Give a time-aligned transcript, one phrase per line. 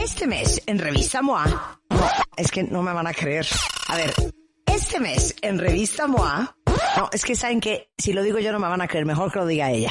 [0.00, 1.80] Este mes en Revista MOA,
[2.36, 3.46] es que no me van a creer.
[3.88, 4.12] A ver,
[4.66, 6.56] este mes en Revista MOA,
[6.96, 9.32] no, es que saben que si lo digo yo no me van a creer, mejor
[9.32, 9.90] que lo diga ella.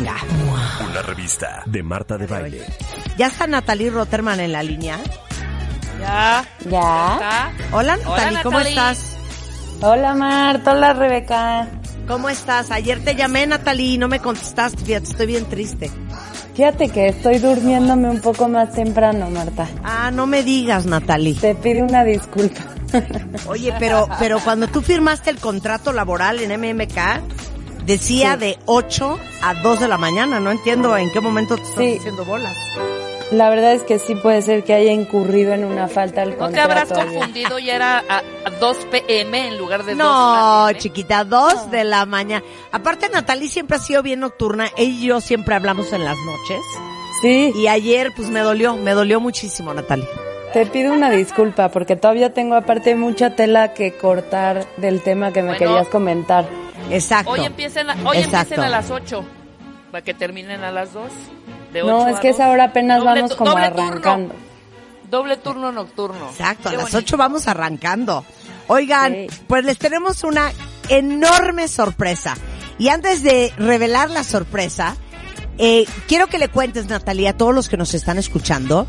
[0.01, 2.65] Una revista de Marta de Baile.
[3.17, 4.99] ¿Ya está Natalie Rotterman en la línea?
[5.99, 6.43] Ya.
[6.67, 7.51] Ya.
[7.71, 8.69] Hola Natalie, ¿cómo Natalie.
[8.69, 9.17] estás?
[9.81, 11.67] Hola Marta, hola Rebeca.
[12.07, 12.71] ¿Cómo estás?
[12.71, 15.91] Ayer te llamé Natalie y no me contestaste, fíjate, estoy bien triste.
[16.55, 19.67] Fíjate que estoy durmiéndome un poco más temprano, Marta.
[19.83, 21.35] Ah, no me digas Natalie.
[21.35, 22.61] Te pido una disculpa.
[23.45, 26.97] Oye, pero, pero cuando tú firmaste el contrato laboral en MMK,
[27.85, 28.39] decía Sí.
[28.39, 31.97] de 8 a 2 de la mañana, no entiendo en qué momento te estás Sí.
[31.99, 32.55] haciendo bolas.
[33.31, 36.35] La verdad es que sí puede ser que haya incurrido en una falta del ¿No
[36.35, 36.69] te contrato.
[36.71, 40.77] habrás confundido y era a, a 2 pm en lugar de 2 No, AM?
[40.77, 42.43] chiquita, 2 de la mañana.
[42.73, 44.67] Aparte, Natalie siempre ha sido bien nocturna.
[44.75, 46.59] Ella y yo siempre hablamos en las noches.
[47.21, 50.07] Sí, Y ayer, pues me dolió, me dolió muchísimo, Natalie.
[50.51, 55.41] te pido una disculpa porque todavía tengo aparte mucha tela que cortar del tema que
[55.41, 55.59] me Bueno.
[55.59, 56.49] querías comentar.
[56.91, 57.31] Exacto.
[57.31, 58.37] Hoy empiecen, a, hoy Exacto.
[58.53, 59.23] empiecen a las 8
[59.91, 61.11] para que terminen a las 2.
[61.73, 62.35] De No, 8 es que 2.
[62.35, 64.33] esa hora apenas Doble vamos como doble arrancando.
[64.33, 64.51] Turno.
[65.09, 66.29] Doble turno nocturno.
[66.29, 66.97] Exacto, a las bonito.
[66.99, 68.23] 8 vamos arrancando.
[68.67, 69.27] Oigan, Sí.
[69.47, 70.51] pues les tenemos una
[70.89, 72.35] enorme sorpresa.
[72.77, 74.95] Y antes de revelar la sorpresa,
[75.57, 78.87] eh, quiero que le cuentes, Natalia, a todos los que nos están escuchando,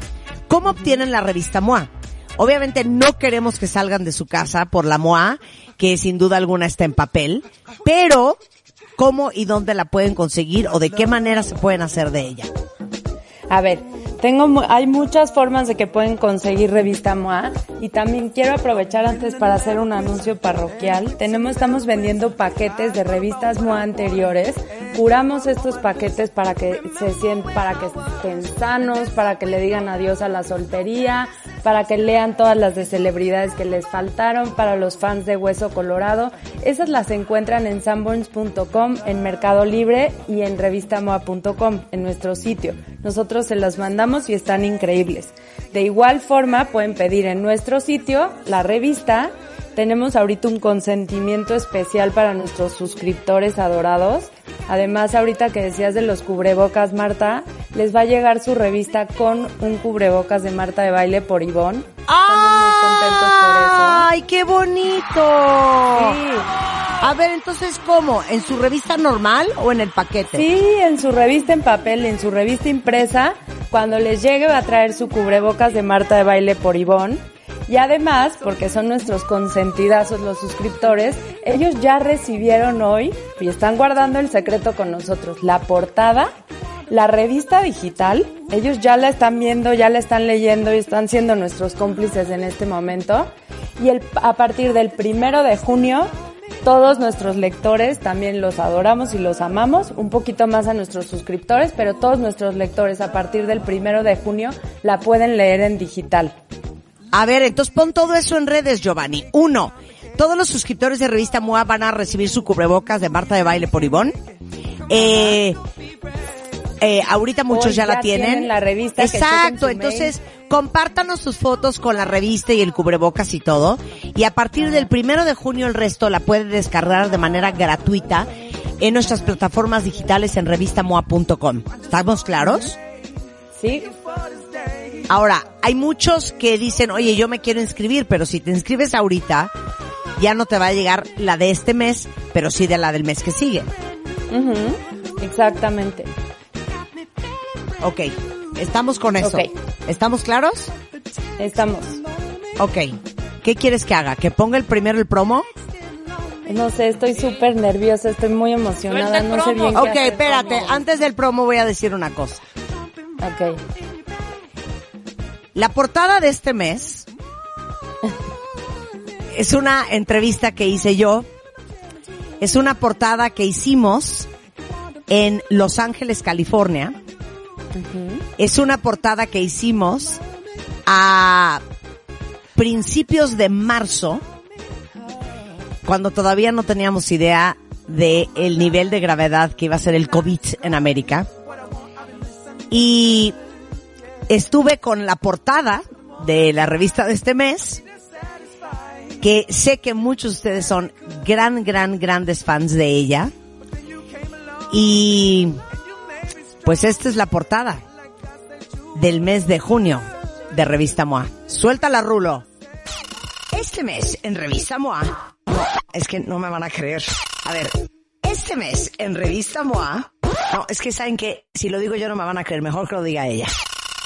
[0.49, 1.89] cómo obtienen la revista MOA.
[2.37, 5.38] Obviamente no queremos que salgan de su casa por la MOA,
[5.76, 7.44] que sin duda alguna está en papel,
[7.84, 8.38] pero
[8.97, 12.44] cómo y dónde la pueden conseguir o de qué manera se pueden hacer de ella.
[13.50, 13.81] A ver,
[14.22, 17.50] tengo, hay muchas formas de que pueden conseguir revista MOA
[17.81, 21.16] y también quiero aprovechar antes para hacer un anuncio parroquial.
[21.16, 24.55] Tenemos, estamos vendiendo paquetes de revistas MOA anteriores.
[24.97, 29.88] Curamos estos paquetes para que se sientan, para que estén sanos, para que le digan
[29.88, 31.28] adiós a la soltería,
[31.65, 35.71] para que lean todas las de celebridades que les faltaron, para los fans de Hueso
[35.71, 36.31] Colorado.
[36.65, 42.75] Esas las encuentran en sanborns.com, en Mercado Libre y en revistamoa.com, en nuestro sitio.
[43.03, 45.29] Nosotros se las mandamos y están increíbles.
[45.73, 49.31] De igual forma, pueden pedir en nuestro sitio la revista.
[49.75, 54.31] Tenemos ahorita un consentimiento especial para nuestros suscriptores adorados.
[54.69, 57.43] Además, ahorita que decías de los cubrebocas, Marta,
[57.75, 61.83] les va a llegar su revista con un cubrebocas de Marta de baile por Ivonne.
[61.99, 63.83] Estamos muy contentos por eso.
[64.11, 65.23] ¡Ay, qué bonito!
[67.05, 68.23] A ver, entonces, ¿cómo?
[68.31, 70.37] ¿En su revista normal o en el paquete?
[70.37, 73.35] Sí, en su revista en papel, en su revista impresa,
[73.71, 77.19] cuando les llegue va a traer su cubrebocas de Marta de Baile por Ivonne.
[77.67, 84.21] Y además, porque son nuestros consentidazos los suscriptores, ellos ya recibieron hoy y están guardando
[84.21, 85.43] el secreto con nosotros.
[85.43, 86.29] La portada,
[86.89, 91.35] la revista digital, ellos ya la están viendo, ya la están leyendo y están siendo
[91.35, 93.27] nuestros cómplices en este momento.
[93.83, 96.07] Y a partir del primero de junio
[96.65, 101.73] todos nuestros lectores también los adoramos y los amamos, un poquito más a nuestros suscriptores,
[101.77, 104.51] pero todos nuestros lectores a partir del primero de junio
[104.83, 106.33] la pueden leer en digital.
[107.11, 109.25] A ver, entonces pon todo eso en redes, Giovanni.
[109.33, 109.73] Uno,
[110.17, 113.69] todos los suscriptores de Revista MOA van a recibir su cubrebocas de Marta de Baile
[113.69, 114.12] por Ivonne.
[114.88, 115.55] Eh,
[116.81, 118.27] eh, ahorita muchos Hoy ya, la ya tienen.
[118.27, 120.21] tienen la revista, Exacto, entonces
[120.52, 123.78] compártanos sus fotos con la revista y el cubrebocas y todo.
[124.14, 128.26] Y a partir del primero de junio el resto la puede descargar de manera gratuita
[128.78, 131.62] en nuestras plataformas digitales en revistamoa.com.
[131.81, 132.76] ¿Estamos claros?
[133.62, 133.82] ¿Sí?
[135.08, 139.50] Ahora, hay muchos que dicen, oye, yo me quiero inscribir, pero si te inscribes ahorita,
[140.20, 143.04] ya no te va a llegar la de este mes, pero sí de la del
[143.04, 143.62] mes que sigue.
[144.31, 146.04] Ujú, Exactamente.
[147.81, 148.00] Ok,
[148.62, 149.38] estamos con eso.
[149.88, 150.67] ¿Estamos claros?
[151.38, 151.81] Estamos.
[152.59, 152.79] Ok.
[153.43, 154.17] ¿Qué quieres que haga?
[154.17, 155.43] ¿Que ponga el primero el promo?
[156.50, 159.55] No sé, estoy súper nerviosa, estoy muy emocionada, no sé promo.
[159.55, 160.59] bien qué Ok, hacer, espérate.
[160.61, 160.70] cómo.
[160.70, 162.37] Antes del promo voy a decir una cosa.
[163.19, 163.59] Ok.
[165.55, 167.06] La portada de este mes
[169.37, 171.25] es una entrevista que hice yo.
[172.41, 174.29] Es una portada que hicimos
[175.09, 177.01] en Los Ángeles, California.
[178.39, 180.21] Es una portada que hicimos
[180.87, 181.61] a
[182.55, 184.21] principios de marzo,
[185.87, 187.57] cuando todavía no teníamos idea
[187.89, 191.27] de el nivel de gravedad que iba a ser el COVID en América.
[192.71, 193.35] Y
[194.29, 195.83] estuve con la portada
[196.27, 197.83] de la revista de este mes,
[199.21, 200.93] que sé que muchos de ustedes son
[201.25, 203.31] gran, gran, grandes fans de ella.
[204.73, 205.53] Y
[206.64, 207.79] pues esta es la portada
[208.97, 210.00] del mes de junio
[210.55, 211.26] de Revista MOA.
[211.47, 212.44] Suéltala, Rulo.
[213.59, 215.37] Este mes en Revista MOA.
[215.93, 217.03] Es que no me van a creer.
[217.44, 217.69] A ver,
[218.23, 220.12] este mes en Revista MOA.
[220.53, 222.62] No, es que saben que si lo digo yo no me van a creer.
[222.62, 223.47] Mejor que lo diga ella.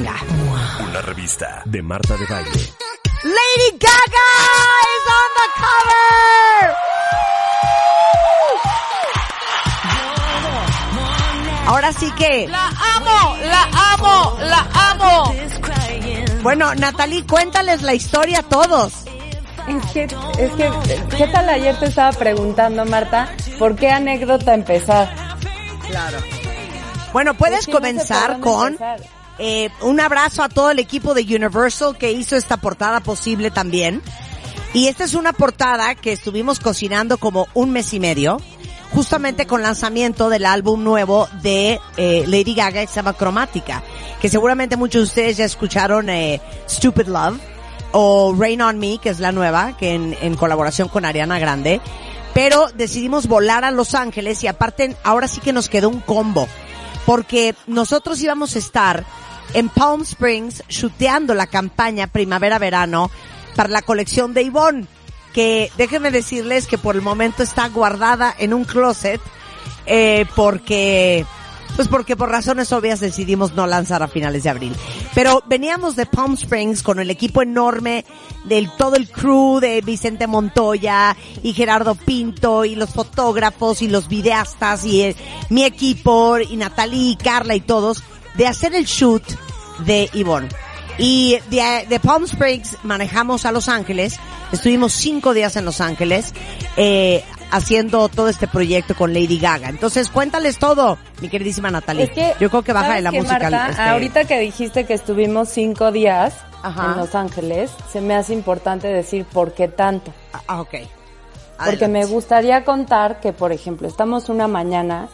[0.00, 2.50] Una revista de Marta de Baile.
[3.22, 4.30] Lady Gaga
[4.88, 6.74] is on the cover.
[11.66, 13.62] Ahora sí que, La amo, la
[13.92, 15.34] amo, la amo.
[16.42, 19.04] bueno, Natalie, cuéntales la historia a todos.
[19.68, 20.70] Es que, es que,
[21.18, 23.28] ¿qué tal ayer te estaba preguntando, Marta?
[23.58, 25.12] ¿Por qué anécdota empezar?
[27.12, 29.19] Bueno, puedes Es que no sé por comenzar con empezar.
[29.38, 34.02] Eh, un abrazo a todo el equipo de Universal que hizo esta portada posible también.
[34.72, 38.40] Y esta es una portada que estuvimos cocinando como un mes y medio,
[38.92, 43.82] justamente con lanzamiento del álbum nuevo de eh, Lady Gaga, que se Cromática,
[44.20, 47.40] que seguramente muchos de ustedes ya escucharon eh, Stupid Love
[47.92, 51.80] o Rain on Me, que es la nueva, que en, en colaboración con Ariana Grande.
[52.32, 56.46] Pero decidimos volar a Los Ángeles y aparte ahora sí que nos quedó un combo,
[57.10, 59.04] porque nosotros íbamos a estar
[59.54, 63.10] en Palm Springs shooteando la campaña primavera-verano
[63.56, 64.86] para la colección de Yvonne,
[65.34, 69.20] que déjenme decirles que por el momento está guardada en un closet,
[69.86, 71.26] eh, porque,
[71.76, 74.76] pues porque por razones obvias decidimos no lanzar a finales de abril.
[75.14, 78.04] Pero veníamos de Palm Springs con el equipo enorme
[78.44, 84.08] del todo el crew de Vicente Montoya y Gerardo Pinto y los fotógrafos y los
[84.08, 85.16] videastas y eh,
[85.48, 88.02] mi equipo y Natalie y Carla y todos
[88.36, 89.22] de hacer el shoot
[89.84, 90.48] de Yvonne.
[91.02, 94.18] Y de, de Palm Springs manejamos a Los Ángeles.
[94.52, 96.34] Estuvimos cinco días en Los Ángeles
[96.76, 99.70] eh, haciendo todo este proyecto con Lady Gaga.
[99.70, 102.04] Entonces, cuéntales todo, mi queridísima Natalie.
[102.04, 103.38] Es que, Yo creo que baja de ¿sabes la qué, música.
[103.50, 103.68] Marta?
[103.70, 106.92] este, Ahorita que dijiste que estuvimos cinco días Ajá.
[106.92, 110.12] en Los Ángeles, se me hace importante decir por qué tanto.
[110.46, 110.74] Ah, ok.
[111.64, 115.08] Porque me gustaría contar que, por ejemplo, estamos una mañana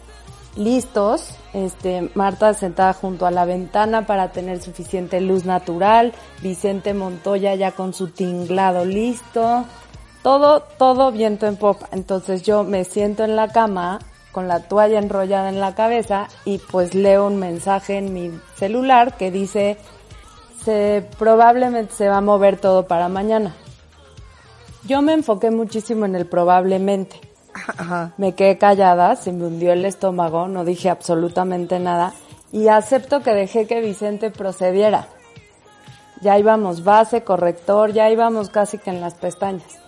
[0.57, 7.55] listos, este, Marta sentada junto a la ventana para tener suficiente luz natural, Vicente Montoya
[7.55, 9.65] ya con su tinglado listo,
[10.23, 11.89] todo, todo viento en popa.
[11.93, 14.01] Entonces yo me siento en la cama
[14.33, 19.17] con la toalla enrollada en la cabeza y pues leo un mensaje en mi celular
[19.17, 19.79] que dice
[20.63, 23.55] se probablemente se va a mover todo para mañana.
[24.85, 27.26] Yo me enfoqué muchísimo en el probablemente.
[28.17, 32.13] Me quedé callada, se me hundió el estómago, no dije absolutamente nada
[32.53, 35.09] y acepto que dejé que Vicente procediera.
[36.21, 39.79] Ya íbamos base, corrector, ya íbamos casi que en las pestañas.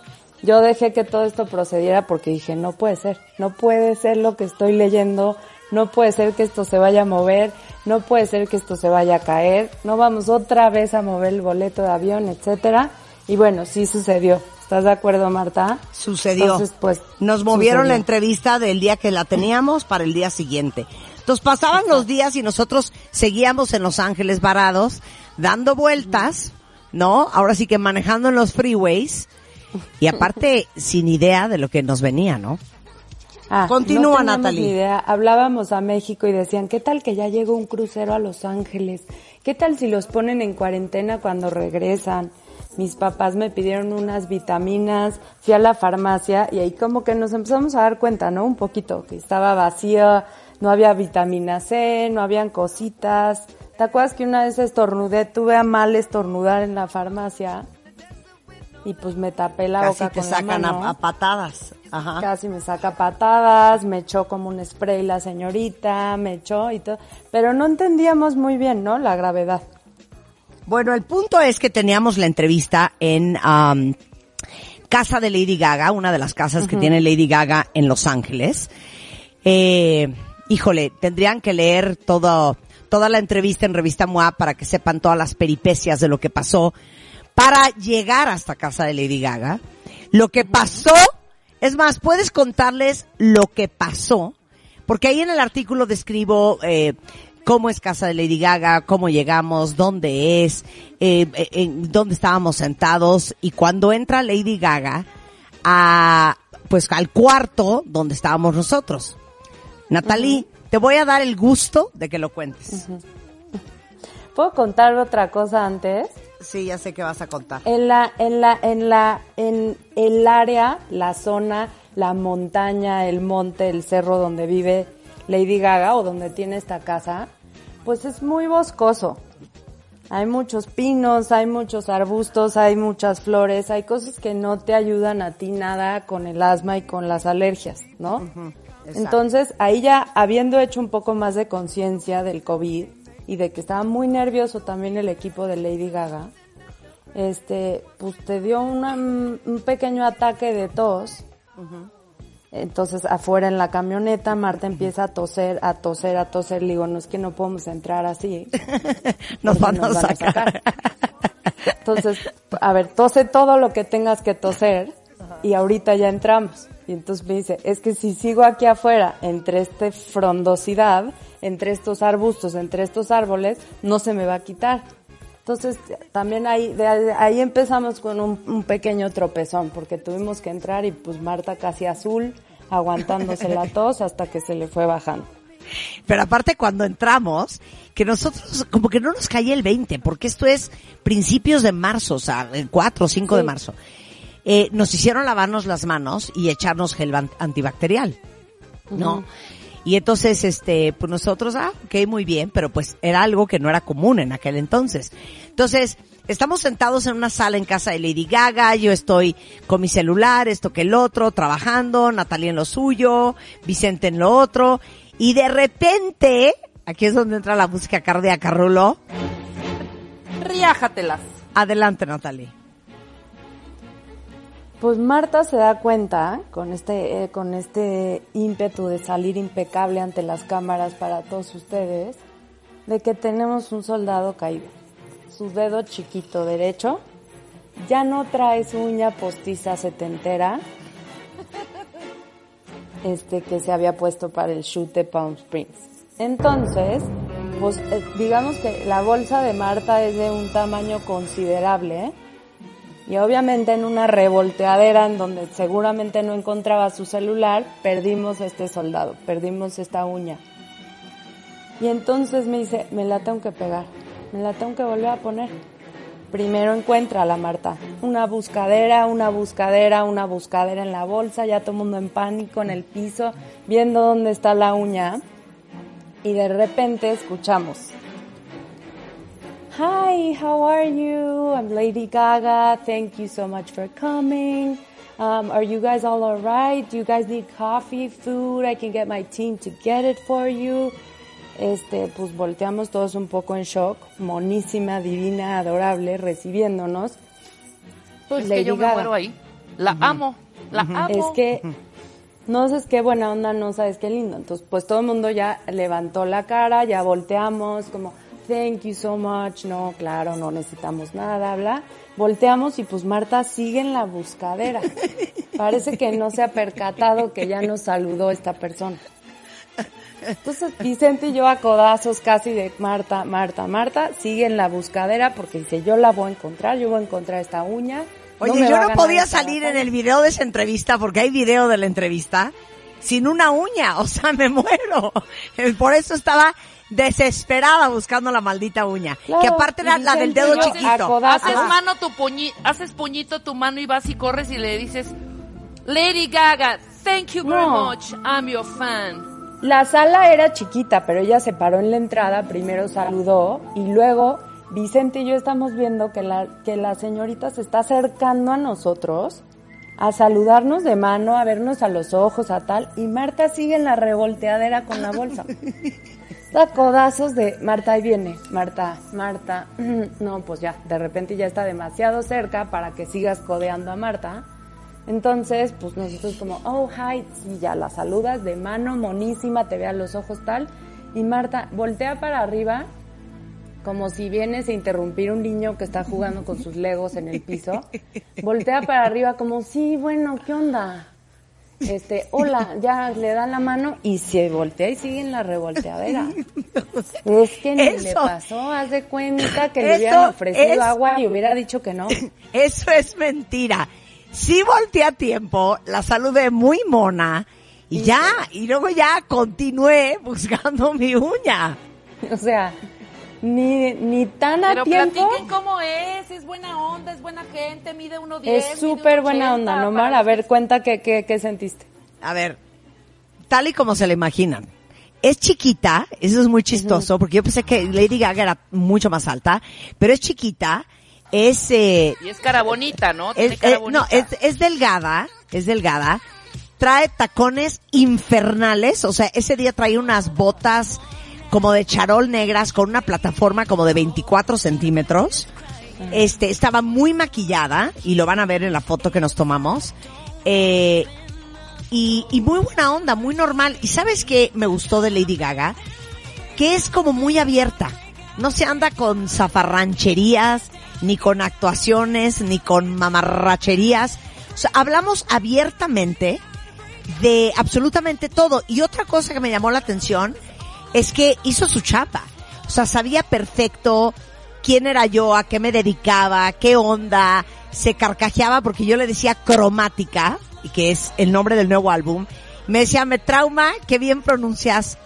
[0.41, 4.37] Yo dejé que todo esto procediera porque dije, no puede ser, no puede ser lo
[4.37, 5.35] que estoy leyendo,
[5.71, 7.51] no puede ser que esto se vaya a mover,
[7.85, 11.33] no puede ser que esto se vaya a caer, no vamos otra vez a mover
[11.33, 12.91] el boleto de avión, etcétera.
[13.27, 14.41] Y bueno, sí sucedió.
[14.69, 15.79] ¿Estás de acuerdo, Marta?
[15.91, 16.43] Sucedió.
[16.43, 17.89] Entonces, pues, Nos movieron sucedió.
[17.93, 20.85] la entrevista del día que la teníamos para el día siguiente.
[21.17, 25.01] Entonces pasaban los días y nosotros seguíamos en Los Ángeles varados,
[25.37, 26.51] dando vueltas,
[26.91, 27.29] ¿no?
[27.33, 29.27] Ahora sí que manejando en los freeways.
[29.99, 32.59] Y aparte, sin idea de lo que nos venía, ¿no?
[33.49, 34.69] Ah, Continúa, no Natalie.
[34.69, 34.99] idea.
[34.99, 39.01] Hablábamos a México y decían, ¿qué tal que ya llegó un crucero a Los Ángeles?
[39.41, 42.31] ¿Qué tal si los ponen en cuarentena cuando regresan?
[42.79, 47.33] Mis papás me pidieron unas vitaminas, fui a la farmacia y ahí como que nos
[47.33, 48.45] empezamos a dar cuenta, ¿no?
[48.45, 50.27] Un poquito, que estaba vacía,
[50.61, 53.47] no había vitamina C, no habían cositas.
[53.77, 57.65] ¿Te acuerdas que una vez estornudé, tuve a mal estornudar en la farmacia?
[58.85, 60.87] Y pues me tapé la Casi boca te con sacan la a, mano.
[60.87, 61.75] a patadas.
[61.91, 62.21] Ajá.
[62.21, 66.97] Casi me saca patadas, me echó como un spray la señorita, me echó y todo.
[67.29, 68.97] Pero no entendíamos muy bien, ¿no?
[68.99, 69.63] La gravedad.
[70.69, 73.95] Bueno, el punto es que teníamos la entrevista en am,
[74.87, 78.69] casa de Lady Gaga, una de las casas que tiene Lady Gaga en Los Ángeles.
[79.43, 80.13] Eh,
[80.47, 82.55] híjole, tendrían que leer todo,
[82.87, 86.29] toda la entrevista en Revista MOA para que sepan todas las peripecias de lo que
[86.29, 86.75] pasó
[87.33, 89.59] para llegar hasta casa de Lady Gaga.
[90.11, 90.93] Lo que pasó,
[91.61, 94.35] es más, puedes contarles lo que pasó,
[94.85, 96.93] porque ahí en el artículo describo eh,
[97.49, 100.63] cómo es casa de Lady Gaga, cómo llegamos, dónde es,
[100.99, 105.07] eh, eh, en dónde estábamos sentados y cuando entra Lady Gaga
[105.63, 106.37] a,
[106.67, 109.17] pues al cuarto donde estábamos nosotros.
[109.89, 112.85] Natalie, te voy a dar el gusto de que lo cuentes.
[114.35, 116.07] ¿Puedo contar otra cosa antes?
[116.41, 117.63] Sí, ya sé que vas a contar.
[117.65, 123.71] En la, en la, en la, en el área, la zona, la montaña, el monte,
[123.71, 124.85] el cerro donde vive
[125.27, 127.27] Lady Gaga o donde tiene esta casa,
[127.89, 129.17] pues es muy boscoso.
[130.11, 135.23] Hay muchos pinos, hay muchos arbustos, hay muchas flores, hay cosas que no te ayudan
[135.23, 138.19] a ti nada con el asma y con las alergias, ¿no?
[138.99, 142.85] Entonces, ahí ya habiendo hecho un poco más de conciencia del COVID
[143.25, 146.29] y de que estaba muy nervioso también el equipo de Lady Gaga,
[147.15, 151.23] este, pues te dio una- un pequeño ataque de tos.
[152.51, 156.63] Entonces, afuera en la camioneta, Marta empieza a toser, a toser, a toser.
[156.63, 158.47] Le digo, no es que no podemos entrar así.
[159.43, 160.61] Nos porque van a sacar.
[161.79, 162.17] Entonces,
[162.59, 164.93] a ver, tose todo lo que tengas que toser
[165.43, 166.67] y ahorita ya entramos.
[166.87, 172.01] Y entonces me dice, es que si sigo aquí afuera, entre esta frondosidad, entre estos
[172.01, 174.83] arbustos, entre estos árboles, no se me va a quitar.
[175.49, 175.79] Entonces,
[176.11, 180.91] también ahí, de ahí empezamos con un, un pequeño tropezón, porque tuvimos que entrar y
[180.91, 182.35] pues Marta casi azul,
[182.69, 185.25] aguantándose la tos hasta que se le fue bajando.
[186.05, 187.61] Pero aparte cuando entramos,
[187.95, 190.69] que nosotros como que no nos caía el 20, porque esto es
[191.01, 193.73] principios de marzo, o sea, el 4 o 5 de marzo.
[194.45, 198.19] Eh, nos hicieron lavarnos las manos y echarnos gel antibacterial,
[198.91, 199.23] ¿no?
[199.89, 203.71] Y entonces, este, pues nosotros, ah, ok, muy bien, pero pues era algo que no
[203.71, 205.11] era común en aquel entonces.
[205.47, 209.87] Entonces, estamos sentados en una sala en casa de Lady Gaga, yo estoy con mi
[209.87, 214.79] celular, esto que el otro, trabajando, Natalia en lo suyo, Vicente en lo otro,
[215.17, 216.53] y de repente,
[216.85, 218.99] aquí es donde entra la música cardíaca, Rulo.
[220.43, 221.21] Riájatelas.
[221.55, 222.58] Adelante, Natalie.
[224.81, 230.23] Pues Marta se da cuenta con este eh, con este ímpetu de salir impecable ante
[230.23, 232.15] las cámaras para todos ustedes
[232.87, 234.67] de que tenemos un soldado caído.
[235.29, 237.01] Su dedo chiquito derecho
[237.89, 240.61] ya no trae su uña postiza setentera
[243.03, 245.77] este que se había puesto para el shoot de Palm Springs.
[246.17, 247.03] Entonces,
[247.59, 252.13] pues eh, digamos que la bolsa de Marta es de un tamaño considerable, ¿eh?
[253.09, 258.67] Y obviamente en una revolteadera en donde seguramente no encontraba su celular, perdimos a este
[258.67, 260.37] soldado, perdimos esta uña.
[261.81, 263.85] Y entonces me dice, me la tengo que pegar,
[264.31, 265.49] me la tengo que volver a poner.
[266.31, 271.61] Primero encuentra a la Marta, una buscadera, una buscadera, una buscadera en la bolsa, ya
[271.61, 273.31] todo el mundo en pánico en el piso,
[273.65, 275.19] viendo dónde está la uña.
[276.23, 277.89] Y de repente escuchamos,
[279.79, 281.53] Hi, how are you?
[281.55, 282.81] I'm Lady Gaga.
[282.85, 284.77] Thank you so much for coming.
[285.17, 286.83] Um, are you guys all alright?
[286.89, 288.65] Do you guys need coffee, food?
[288.65, 290.91] I can get my team to get it for you.
[291.57, 293.95] Este, pues volteamos todos un poco en shock.
[294.19, 297.13] Monísima, divina, adorable, recibiéndonos.
[298.27, 298.95] Pues es Lady que yo me Gaga.
[298.95, 299.33] muero ahí.
[299.77, 300.35] La amo.
[300.71, 301.07] La amo.
[301.07, 301.61] Es que
[302.47, 304.35] no sabes qué buena onda, no sabes qué lindo.
[304.35, 308.11] Entonces, pues todo el mundo ya levantó la cara, ya volteamos, como,
[308.49, 311.83] thank you so much, no, claro, no necesitamos nada, bla.
[312.17, 314.81] Volteamos y pues Marta sigue en la buscadera.
[315.55, 318.97] Parece que no se ha percatado que ya nos saludó esta persona.
[320.21, 325.33] Entonces Vicente y yo a codazos casi de Marta, Marta, Marta, sigue en la buscadera
[325.33, 328.03] porque dice, yo la voy a encontrar, yo voy a encontrar esta uña.
[328.39, 329.81] Oye, yo no podía salir en batalla".
[329.81, 332.51] el video de esa entrevista, porque hay video de la entrevista,
[332.99, 335.13] sin una uña, o sea, me muero.
[335.77, 336.53] Por eso estaba
[336.89, 339.17] desesperada buscando la maldita uña.
[339.25, 341.17] Claro, que aparte era la del dedo chiquito.
[341.25, 341.67] Haces Ajá.
[341.67, 345.13] mano tu puñi, haces puñito tu mano y vas y corres y le dices,
[345.85, 347.85] Lady Gaga, thank you very No.
[347.85, 349.59] much, I'm your fan.
[349.61, 354.39] La sala era chiquita, pero ella se paró en la entrada, primero saludó y luego
[354.71, 359.43] Vicente y yo estamos viendo que la, que la señorita se está acercando a nosotros
[359.97, 363.83] a saludarnos de mano, a vernos a los ojos, a tal, y Marta sigue en
[363.83, 365.43] la revolteadera con la bolsa.
[366.51, 369.67] Da codazos de Marta, ahí viene, Marta, Marta.
[370.19, 374.45] No, pues ya, de repente ya está demasiado cerca para que sigas codeando a Marta.
[375.05, 379.85] Entonces, pues nosotros como, oh, hi, sí, ya la saludas de mano, monísima, te ve
[379.85, 380.67] a los ojos tal.
[381.13, 382.85] Y Marta voltea para arriba,
[383.83, 387.41] como si vienes a interrumpir un niño que está jugando con sus legos en el
[387.41, 387.81] piso.
[388.43, 391.08] Voltea para arriba como, sí, bueno, ¿qué onda?
[391.79, 396.27] Este, hola, ya le da la mano y se voltea y sigue en la revolteadera.
[397.25, 401.19] Es que ni le Eso- pasó, haz de cuenta que le hubieran ofrecido es- agua
[401.19, 402.07] y hubiera dicho que no.
[402.53, 403.87] Eso es mentira.
[404.31, 407.47] Sí volteé a tiempo, la saludé muy mona
[407.89, 408.21] y ya,
[408.51, 411.77] y luego ya continué buscando mi uña.
[412.29, 412.73] O sea,
[413.41, 415.13] ni, ni tan a Pero tiempo.
[415.13, 418.41] platiquen cómo es, es buena onda, es buena gente, mide 1.10.
[418.47, 420.13] Es súper buena onda, Nomar.
[420.13, 421.85] A ver, cuenta qué, qué, qué sentiste.
[422.21, 422.57] A ver,
[423.47, 424.67] tal y como se le imaginan.
[425.21, 429.27] Es chiquita, eso es muy chistoso, porque yo pensé que Lady Gaga era mucho más
[429.27, 429.61] alta,
[429.97, 430.85] pero es chiquita,
[431.31, 433.33] es, eh, Y es cara bonita, ¿no?
[433.33, 433.99] Tiene es, cara eh, bonita.
[433.99, 436.21] no, es, es delgada, es delgada,
[436.77, 441.01] trae tacones infernales, o sea, ese día traía unas botas
[441.49, 445.47] como de charol negras con una plataforma como de 24 centímetros.
[446.11, 449.93] Este, estaba muy maquillada y lo van a ver en la foto que nos tomamos.
[450.45, 451.05] Eh,
[451.91, 453.77] y, y muy buena onda, muy normal.
[453.81, 455.75] ¿Y sabes qué me gustó de Lady Gaga?
[456.55, 457.91] Que es como muy abierta.
[458.37, 464.19] No se anda con zafarrancherías, ni con actuaciones, ni con mamarracherías.
[464.53, 466.39] O sea, hablamos abiertamente
[467.21, 468.63] de absolutamente todo.
[468.67, 470.35] Y otra cosa que me llamó la atención
[470.93, 472.23] es que hizo su chapa.
[472.67, 474.13] O sea, sabía perfecto
[474.63, 477.45] quién era yo, a qué me dedicaba, qué onda.
[477.71, 482.25] Se carcajeaba porque yo le decía cromática, y que es el nombre del nuevo álbum.
[482.67, 484.97] Me decía, me trauma, qué bien pronuncias.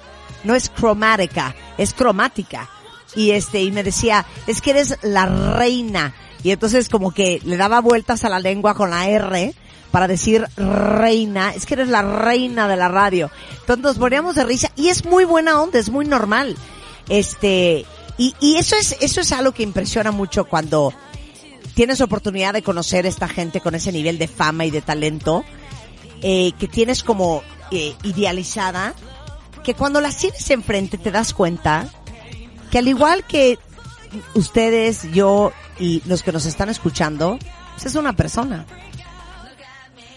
[0.44, 2.70] No es cromática, es cromática.
[3.16, 6.14] Y este, y me decía, es que eres la reina.
[6.44, 9.54] Y entonces como que le daba vueltas a la lengua con la R
[9.94, 13.30] para decir reina, es que eres la reina de la radio.
[13.60, 16.58] Entonces nos poníamos de risa y es muy buena onda, es muy normal.
[17.10, 17.86] Este,
[18.18, 20.92] y, y eso es, eso es algo que impresiona mucho cuando
[21.76, 25.46] tienes oportunidad de conocer esta gente con ese nivel de fama y de talento,
[26.24, 28.96] eh, que tienes como eh, idealizada,
[29.64, 31.88] que cuando las tienes enfrente te das cuenta
[32.72, 33.60] que al igual que
[34.34, 37.38] ustedes, yo y los que nos están escuchando,
[37.76, 38.66] pues es una persona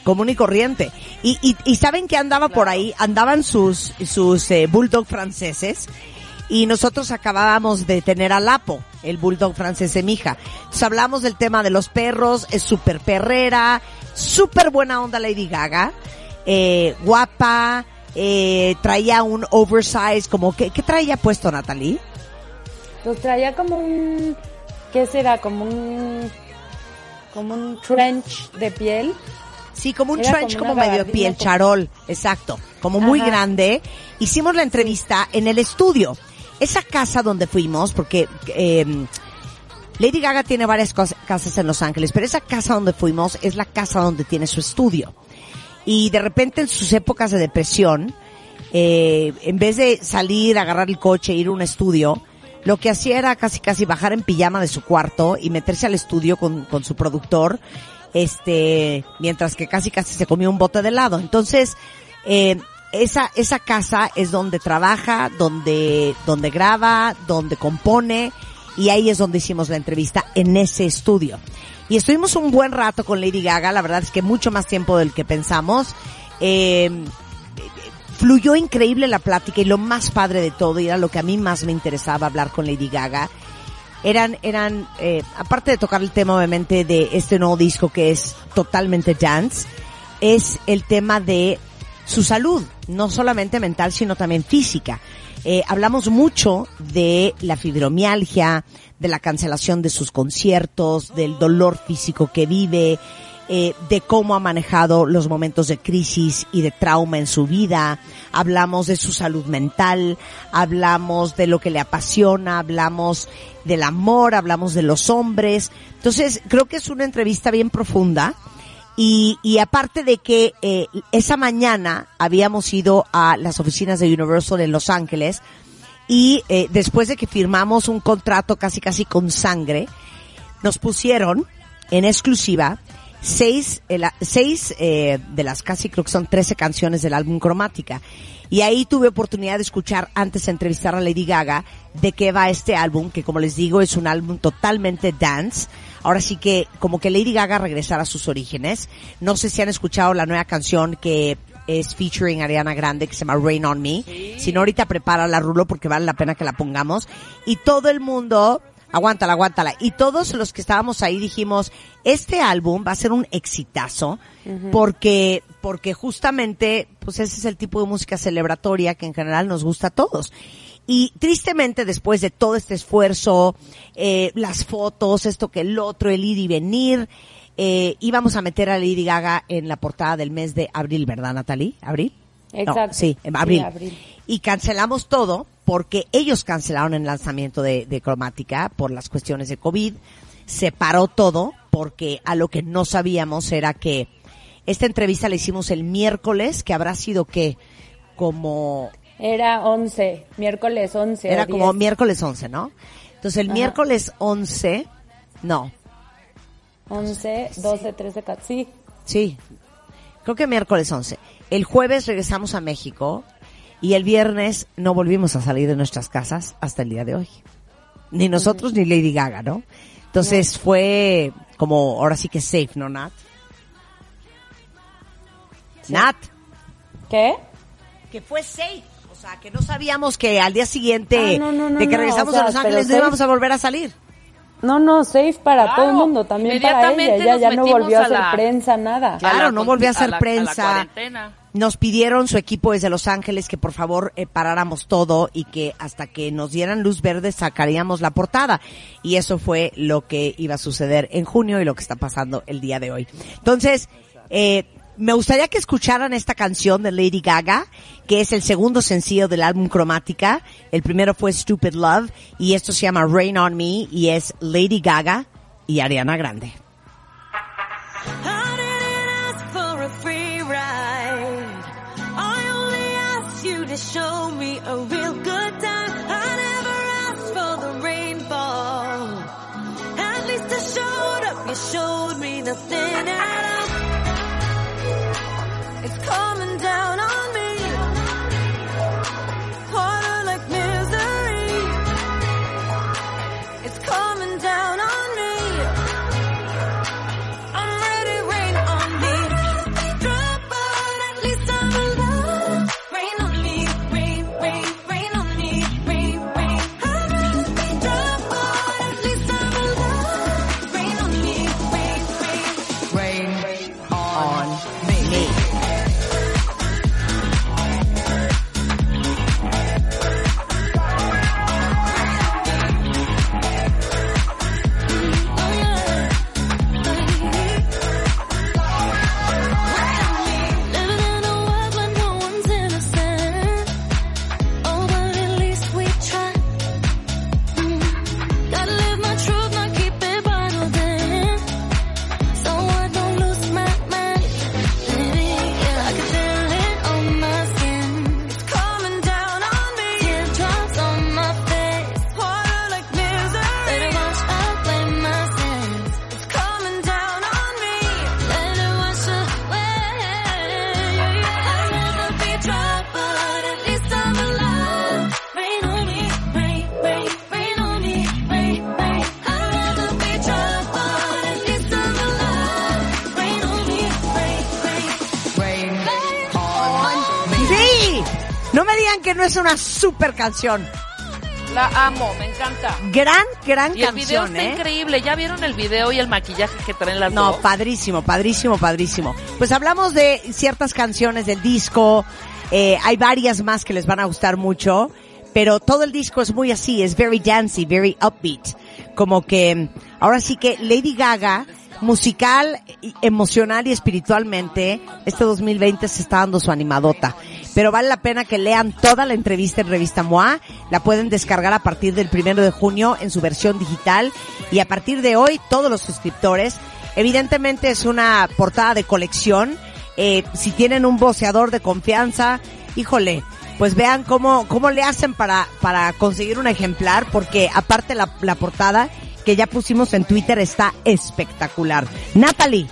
[0.06, 0.92] común y corriente.
[1.24, 5.88] Y, y, y saben que andaba por ahí, andaban sus, sus eh, bulldog franceses
[6.48, 10.36] y nosotros acabábamos de tener a Lapo, el bulldog francés de mi hija.
[10.58, 13.82] Entonces hablamos del tema de los perros, es súper perrera,
[14.14, 15.92] súper buena onda Lady Gaga,
[16.46, 21.98] eh, guapa, eh, traía un oversize, como, ¿qué, qué traía puesto Natalie?
[23.02, 24.36] Pues traía como un,
[24.92, 25.38] ¿qué será?
[25.38, 26.30] Como un,
[27.34, 29.12] como un trench de piel.
[29.76, 33.28] Sí, como un Era trench, como medio piel como- charol, exacto, como muy Ajá.
[33.28, 33.82] grande.
[34.18, 36.16] Hicimos la entrevista en el estudio.
[36.60, 38.86] Esa casa donde fuimos, porque eh,
[39.98, 43.66] Lady Gaga tiene varias casas en Los Ángeles, pero esa casa donde fuimos es la
[43.66, 45.14] casa donde tiene su estudio.
[45.84, 48.14] Y de repente en sus épocas de depresión,
[48.72, 52.22] eh, en vez de salir, agarrar el coche, ir a un estudio,
[52.64, 55.94] lo que hacía era casi casi bajar en pijama de su cuarto y meterse al
[55.94, 57.60] estudio con, con su productor,
[58.16, 61.18] este, mientras que casi casi se comió un bote de helado.
[61.18, 61.76] Entonces,
[62.24, 62.58] eh,
[62.92, 68.32] esa, esa casa es donde trabaja, donde, donde graba, donde compone,
[68.78, 71.38] y ahí es donde hicimos la entrevista en ese estudio.
[71.90, 74.96] Y estuvimos un buen rato con Lady Gaga, la verdad es que mucho más tiempo
[74.96, 75.88] del que pensamos.
[76.40, 76.90] Eh,
[78.16, 81.36] fluyó increíble la plática y lo más padre de todo, era lo que a mí
[81.36, 83.28] más me interesaba hablar con Lady Gaga,
[84.06, 88.36] eran, eran, eh, aparte de tocar el tema obviamente de este nuevo disco que es
[88.54, 89.66] totalmente dance,
[90.20, 91.58] es el tema de
[92.04, 95.00] su salud, no solamente mental, sino también física.
[95.44, 98.64] Eh, hablamos mucho de la fibromialgia,
[99.00, 103.00] de la cancelación de sus conciertos, del dolor físico que vive,
[103.48, 107.98] eh, de cómo ha manejado los momentos de crisis y de trauma en su vida,
[108.32, 110.18] hablamos de su salud mental,
[110.52, 113.28] hablamos de lo que le apasiona, hablamos
[113.64, 115.70] del amor, hablamos de los hombres.
[115.96, 118.34] Entonces, creo que es una entrevista bien profunda.
[118.98, 124.62] Y, y aparte de que eh, esa mañana habíamos ido a las oficinas de Universal
[124.62, 125.42] en Los Ángeles
[126.08, 129.88] y eh, después de que firmamos un contrato casi casi con sangre,
[130.62, 131.46] nos pusieron
[131.90, 132.78] en exclusiva
[133.20, 138.00] seis, la- seis eh, de las casi creo que son 13 canciones del álbum Cromática.
[138.48, 142.48] Y ahí tuve oportunidad de escuchar antes de entrevistar a Lady Gaga de qué va
[142.48, 145.66] este álbum, que como les digo es un álbum totalmente dance.
[146.04, 148.88] Ahora sí que como que Lady Gaga regresara a sus orígenes.
[149.20, 153.24] No sé si han escuchado la nueva canción que es featuring Ariana Grande que se
[153.24, 154.04] llama Rain on Me.
[154.38, 157.08] Si no ahorita prepara la rulo porque vale la pena que la pongamos.
[157.46, 159.74] Y todo el mundo aguántala, aguántala.
[159.80, 161.72] Y todos los que estábamos ahí dijimos,
[162.04, 164.18] este álbum va a ser un exitazo
[164.72, 169.64] porque, porque justamente, pues ese es el tipo de música celebratoria que en general nos
[169.64, 170.32] gusta a todos.
[170.86, 173.56] Y tristemente después de todo este esfuerzo,
[173.96, 177.08] eh, las fotos, esto que el otro, el ir y venir,
[177.56, 181.34] eh, íbamos a meter a Lady Gaga en la portada del mes de abril, ¿verdad,
[181.34, 181.74] Natalie?
[181.80, 182.12] ¿Abril?
[182.52, 182.94] No, Exacto.
[182.94, 183.60] sí, en Sí, abril.
[183.64, 183.98] abril.
[184.28, 189.58] Y cancelamos todo porque ellos cancelaron el lanzamiento de, de Cromática por las cuestiones de
[189.58, 189.92] COVID.
[190.46, 194.08] Se paró todo porque a lo que no sabíamos era que
[194.64, 197.58] esta entrevista la hicimos el miércoles, que habrá sido que
[198.14, 201.28] como Era 11, miércoles 11.
[201.30, 201.74] era como 10.
[201.74, 202.70] miércoles 11, ¿no?
[203.16, 203.54] Entonces el Ajá.
[203.54, 204.86] miércoles 11,
[205.42, 205.72] no,
[206.88, 208.46] 11, 12, 13, 14.
[208.46, 208.68] Sí,
[209.04, 209.36] Sí,
[210.24, 211.18] creo que miércoles 11.
[211.50, 213.22] El jueves regresamos a México
[213.86, 217.28] y el viernes no volvimos a salir de nuestras casas hasta el día de hoy.
[218.10, 219.62] Ni nosotros ni Lady Gaga, ¿no?
[220.06, 223.12] Entonces fue como, ahora sí que safe, ¿no, Nat?
[225.88, 226.16] Nat,
[227.08, 227.34] ¿Qué?
[228.10, 228.82] que fue safe.
[229.12, 231.92] O sea, que no sabíamos que al día siguiente Ah, no, no, no, de que
[231.92, 233.92] no, regresamos o sea, a Los Ángeles no safe- íbamos a volver a salir.
[234.62, 236.92] No, no, safe para Claro, todo el mundo, también para ella.
[236.92, 239.18] inmediatamente Ella ya no volvió a hacer la- prensa, nada.
[239.18, 240.62] Claro, A la no volvió a hacer a la- a la prensa.
[240.62, 241.32] cuarentena.
[241.56, 245.74] Nos pidieron su equipo desde Los Ángeles que por favor eh, paráramos todo y que
[245.78, 248.60] hasta que nos dieran luz verde sacaríamos la portada.
[249.02, 252.42] Y eso fue lo que iba a suceder en junio y lo que está pasando
[252.46, 253.08] el día de hoy.
[253.38, 253.88] Entonces,
[254.28, 254.66] eh,
[254.98, 257.66] me gustaría que escucharan esta canción de Lady Gaga,
[258.06, 260.42] que es el segundo sencillo del álbum Cromática.
[260.72, 264.80] El primero fue Stupid Love y esto se llama Rain on Me y es Lady
[264.80, 265.24] Gaga
[265.66, 266.52] y Ariana Grande.
[378.96, 380.64] Digan que no es una super canción.
[381.54, 382.76] La amo, me encanta.
[382.92, 384.52] Gran, gran Y el video canción, está ¿eh?
[384.58, 385.00] increíble.
[385.00, 387.36] ¿Ya vieron el video y el maquillaje que traen las No, dos?
[387.36, 389.14] padrísimo, padrísimo, padrísimo.
[389.38, 392.04] Pues hablamos de ciertas canciones del disco,
[392.50, 394.90] eh, hay varias más que les van a gustar mucho,
[395.32, 398.56] pero todo el disco es muy así, es very dancey, very upbeat.
[398.94, 399.68] Como que,
[400.00, 401.46] ahora sí que Lady Gaga
[401.80, 402.60] musical,
[403.02, 407.14] emocional y espiritualmente, este 2020 se está dando su animadota.
[407.56, 410.40] Pero vale la pena que lean toda la entrevista en Revista MOA.
[410.70, 414.12] La pueden descargar a partir del primero de junio en su versión digital.
[414.52, 416.56] Y a partir de hoy, todos los suscriptores.
[416.96, 419.56] Evidentemente es una portada de colección.
[419.96, 422.40] Eh, si tienen un voceador de confianza,
[422.76, 423.24] híjole,
[423.56, 428.34] pues vean cómo, cómo le hacen para, para conseguir un ejemplar, porque aparte la, la
[428.34, 428.90] portada
[429.24, 431.86] que ya pusimos en Twitter está espectacular.
[432.14, 432.66] Natalie,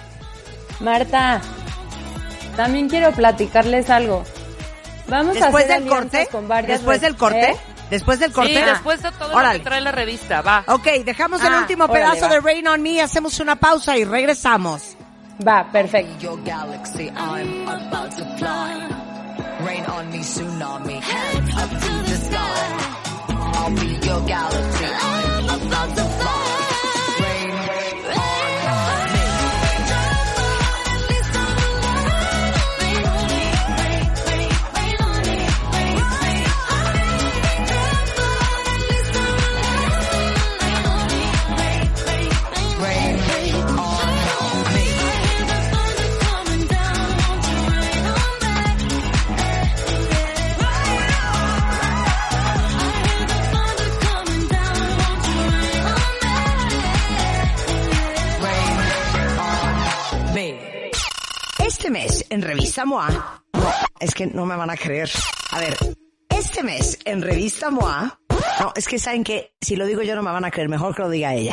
[0.80, 1.40] Marta,
[2.54, 4.24] también quiero platicarles algo.
[5.14, 7.56] Vamos a después hacer del corte, con varias después del corte, ¿eh?
[7.90, 8.54] después del corte.
[8.54, 10.64] Sí, después de todo lo que trae la revista, va.
[10.66, 12.28] Ok, dejamos el Ah, último órale, pedazo va.
[12.34, 14.96] de Rain on Me, hacemos una pausa y regresamos.
[15.46, 16.18] Va, perfecto.
[16.20, 18.88] your galaxy, I'm about to fly.
[19.66, 22.38] Rain on me, tsunami, head up to the sky.
[23.28, 26.53] I'll be your galaxy, I'm about to fly.
[61.84, 63.42] Este mes en Revista MOA,
[64.00, 65.10] es que no me van a creer.
[65.50, 65.76] A ver,
[66.30, 68.20] este mes en Revista MOA,
[68.60, 70.94] no, es que saben que si lo digo yo no me van a creer, mejor
[70.94, 71.52] que lo diga ella.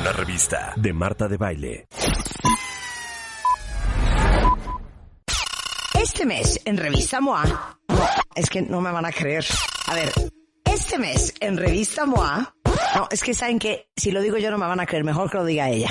[0.00, 1.86] Una revista de Marta de Baile.
[6.00, 7.78] Este mes en Revista MOA,
[8.34, 9.44] es que no me van a creer.
[9.88, 10.12] A ver,
[10.64, 12.54] este mes en Revista MOA,
[12.94, 15.30] no, es que saben que si lo digo yo no me van a creer, mejor
[15.30, 15.90] que lo diga ella.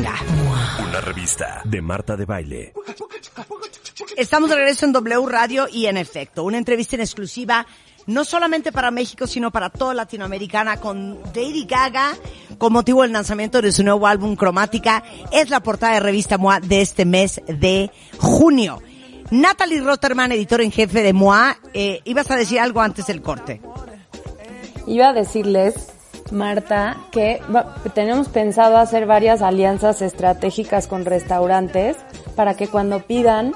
[0.01, 2.73] Una revista de Marta de Baile.
[4.17, 7.67] Estamos de regreso en W Radio y en efecto, una entrevista en exclusiva,
[8.07, 12.15] no solamente para México, sino para toda Latinoamericana con Lady Gaga,
[12.57, 15.03] con motivo del lanzamiento de su nuevo álbum Cromática.
[15.31, 18.81] Es la portada de revista MOA de este mes de junio.
[19.29, 23.61] Natalie Rotterman, editora en jefe de MOA, eh, ibas a decir algo antes del corte.
[24.87, 25.91] Iba a decirles,
[26.31, 27.41] Marta, que
[27.93, 31.97] tenemos pensado hacer varias alianzas estratégicas con restaurantes
[32.35, 33.53] para que cuando pidan,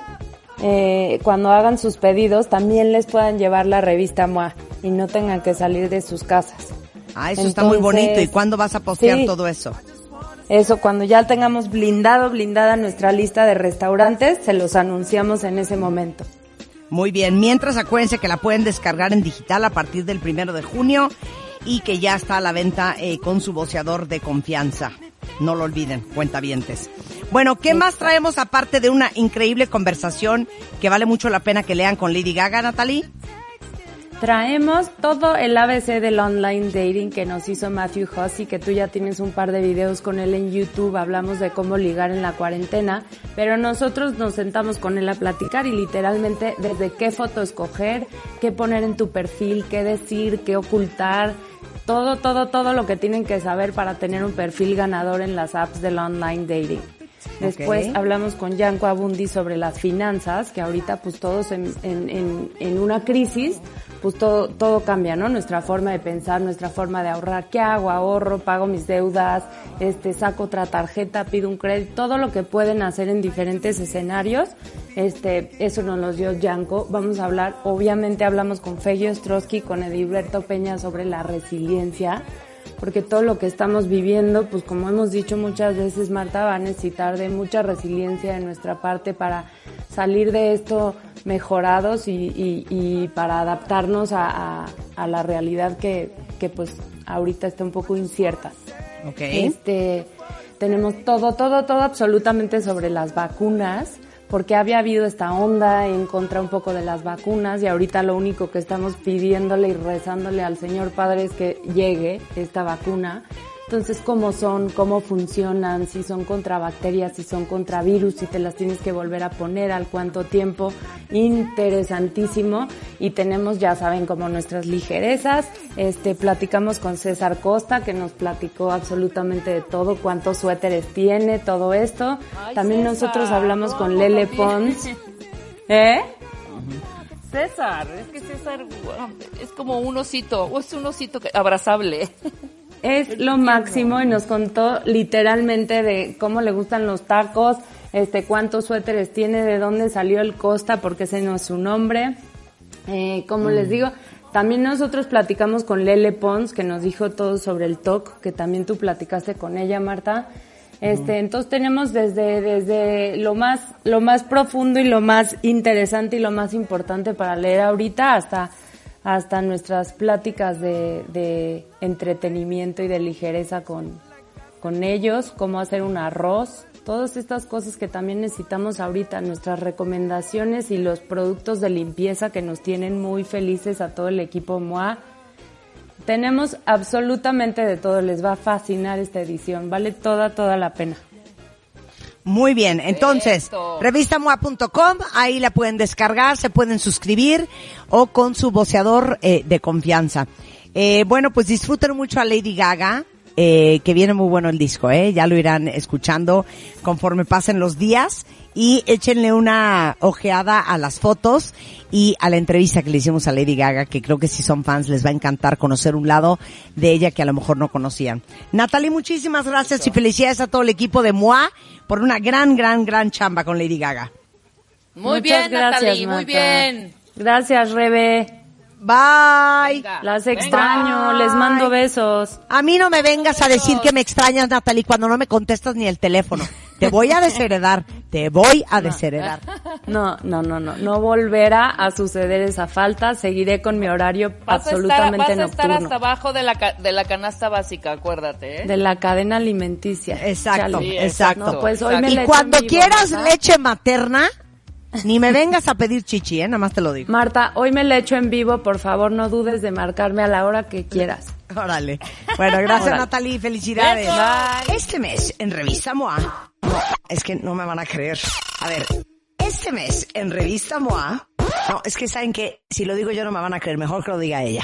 [0.62, 5.42] eh, cuando hagan sus pedidos, también les puedan llevar la revista MOA y no tengan
[5.42, 6.68] que salir de sus casas.
[7.16, 8.20] Ah, eso está muy bonito.
[8.20, 9.26] ¿Y cuándo vas a postear sí.
[9.26, 9.74] todo eso?
[10.50, 15.76] Eso, cuando ya tengamos blindado, blindada nuestra lista de restaurantes, se los anunciamos en ese
[15.76, 16.24] momento.
[16.90, 20.62] Muy bien, mientras acuérdense que la pueden descargar en digital a partir del primero de
[20.62, 21.10] junio
[21.66, 24.92] y que ya está a la venta eh, con su voceador de confianza.
[25.40, 26.90] No lo olviden, cuentavientes.
[27.32, 30.48] Bueno, ¿qué más traemos aparte de una increíble conversación
[30.80, 33.10] que vale mucho la pena que lean con Lady Gaga, Natalie?
[34.20, 38.88] Traemos todo el ABC del online dating que nos hizo Matthew Hussey, que tú ya
[38.88, 42.32] tienes un par de videos con él en YouTube, hablamos de cómo ligar en la
[42.32, 43.04] cuarentena,
[43.36, 48.08] pero nosotros nos sentamos con él a platicar y literalmente desde qué foto escoger,
[48.40, 51.34] qué poner en tu perfil, qué decir, qué ocultar,
[51.86, 55.56] todo, todo, todo lo que tienen que saber para tener un perfil ganador en las
[55.56, 56.95] apps del online dating.
[57.40, 62.52] Después hablamos con Yanko Abundi sobre las finanzas, que ahorita pues todos en, en, en,
[62.60, 63.60] en una crisis,
[64.02, 65.30] pues todo, todo cambia, ¿no?
[65.30, 67.50] Nuestra forma de pensar, nuestra forma de ahorrar.
[67.50, 67.90] ¿Qué hago?
[67.90, 69.44] Ahorro, pago mis deudas,
[69.80, 74.50] este, saco otra tarjeta, pido un crédito, todo lo que pueden hacer en diferentes escenarios.
[74.96, 76.88] Este, eso nos lo dio Yanko.
[76.90, 82.24] Vamos a hablar, obviamente hablamos con Feyo Ostrowski, con Edilberto Peña sobre la resiliencia
[82.80, 86.60] porque todo lo que estamos viviendo, pues como hemos dicho muchas veces, Marta, va a
[86.60, 89.46] necesitar de mucha resiliencia de nuestra parte para
[89.90, 96.12] salir de esto mejorados y, y- y para adaptarnos a, a- a la realidad que,
[96.40, 96.74] que pues
[97.06, 98.52] ahorita está un poco incierta.
[99.08, 99.22] Ok.
[99.22, 100.06] Este,
[100.58, 103.98] tenemos todo, todo, todo absolutamente sobre las vacunas,
[104.30, 108.16] porque había habido esta onda en contra un poco de las vacunas y ahorita lo
[108.16, 113.24] único que estamos pidiéndole y rezándole al Señor Padre es que llegue esta vacuna.
[113.68, 118.38] Entonces, cómo son, cómo funcionan, si son contra bacterias, si son contra virus, si te
[118.38, 120.72] las tienes que volver a poner, al cuánto tiempo,
[121.10, 122.68] interesantísimo.
[123.00, 125.48] Y tenemos, ya saben, como nuestras ligerezas.
[125.78, 131.74] Este, platicamos con César Costa, que nos platicó absolutamente de todo, cuántos suéteres tiene, todo
[131.74, 132.20] esto.
[132.38, 134.90] Ay, También César, nosotros hablamos con ¿cómo Lele Pons.
[135.68, 136.02] ¿Eh?
[137.32, 138.64] César, es que César
[139.42, 142.10] es como un osito, o es un osito abrazable.
[142.86, 147.58] Es lo máximo y nos contó literalmente de cómo le gustan los tacos,
[147.94, 152.16] este, cuántos suéteres tiene, de dónde salió el Costa, porque ese no es su nombre.
[152.88, 153.92] Eh, como les digo,
[154.32, 158.66] también nosotros platicamos con Lele Pons, que nos dijo todo sobre el TOC, que también
[158.68, 160.30] tú platicaste con ella, Marta.
[160.80, 166.20] Este, entonces tenemos desde, desde lo más, lo más profundo y lo más interesante y
[166.20, 168.52] lo más importante para leer ahorita hasta,
[169.06, 174.02] hasta nuestras pláticas de, de entretenimiento y de ligereza con,
[174.60, 180.72] con ellos, cómo hacer un arroz, todas estas cosas que también necesitamos ahorita, nuestras recomendaciones
[180.72, 184.98] y los productos de limpieza que nos tienen muy felices a todo el equipo MOA.
[186.08, 190.96] Tenemos absolutamente de todo, les va a fascinar esta edición, vale toda, toda la pena.
[192.26, 197.48] Muy bien, entonces, revistamoa.com, ahí la pueden descargar, se pueden suscribir
[197.90, 200.28] o con su voceador eh, de confianza.
[200.74, 203.06] Eh, bueno, pues disfruten mucho a Lady Gaga,
[203.38, 206.46] eh, que viene muy bueno el disco, eh, ya lo irán escuchando
[206.82, 211.54] conforme pasen los días y échenle una ojeada a las fotos
[211.92, 214.64] y a la entrevista que le hicimos a Lady Gaga, que creo que si son
[214.64, 216.40] fans les va a encantar conocer un lado
[216.78, 218.22] de ella que a lo mejor no conocían.
[218.54, 221.52] Natalie, muchísimas gracias y felicidades a todo el equipo de MOA
[221.88, 224.12] por una gran, gran, gran chamba con Lady Gaga.
[224.96, 226.94] Muy Muchas bien, gracias, Natalie, muy bien.
[227.16, 228.42] Gracias, Rebe.
[228.80, 229.76] Bye.
[229.76, 230.04] Venga.
[230.04, 230.42] Las Venga.
[230.42, 232.40] extraño, les mando besos.
[232.50, 235.76] A mí no me vengas a decir que me extrañas, Natalie, cuando no me contestas
[235.76, 236.48] ni el teléfono.
[236.80, 239.40] Te voy a desheredar, te voy a desheredar.
[239.88, 243.16] No, no, no, no, no volverá a suceder esa falta.
[243.16, 246.54] Seguiré con mi horario Vas a estar, absolutamente vas a estar hasta abajo de la,
[246.78, 248.66] de la canasta básica, acuérdate, ¿eh?
[248.66, 250.28] De la cadena alimenticia.
[250.28, 250.80] Exacto.
[250.80, 251.54] Sí, exacto.
[251.54, 254.28] No, pues hoy me y cuando quieras leche materna,
[255.04, 256.48] ni me vengas a pedir chichi, ¿eh?
[256.48, 257.12] Nada más te lo digo.
[257.12, 260.46] Marta, hoy me la echo en vivo, por favor, no dudes de marcarme a la
[260.46, 261.35] hora que quieras.
[261.56, 262.00] Órale.
[262.38, 262.98] Bueno, gracias Órale.
[262.98, 264.10] Natalie, felicidades.
[264.74, 268.20] Este mes en Revista MOA, no, es que no me van a creer.
[268.62, 268.86] A ver,
[269.38, 271.28] este mes en Revista MOA,
[271.70, 274.04] no, es que saben que si lo digo yo no me van a creer, mejor
[274.04, 274.64] que lo diga ella.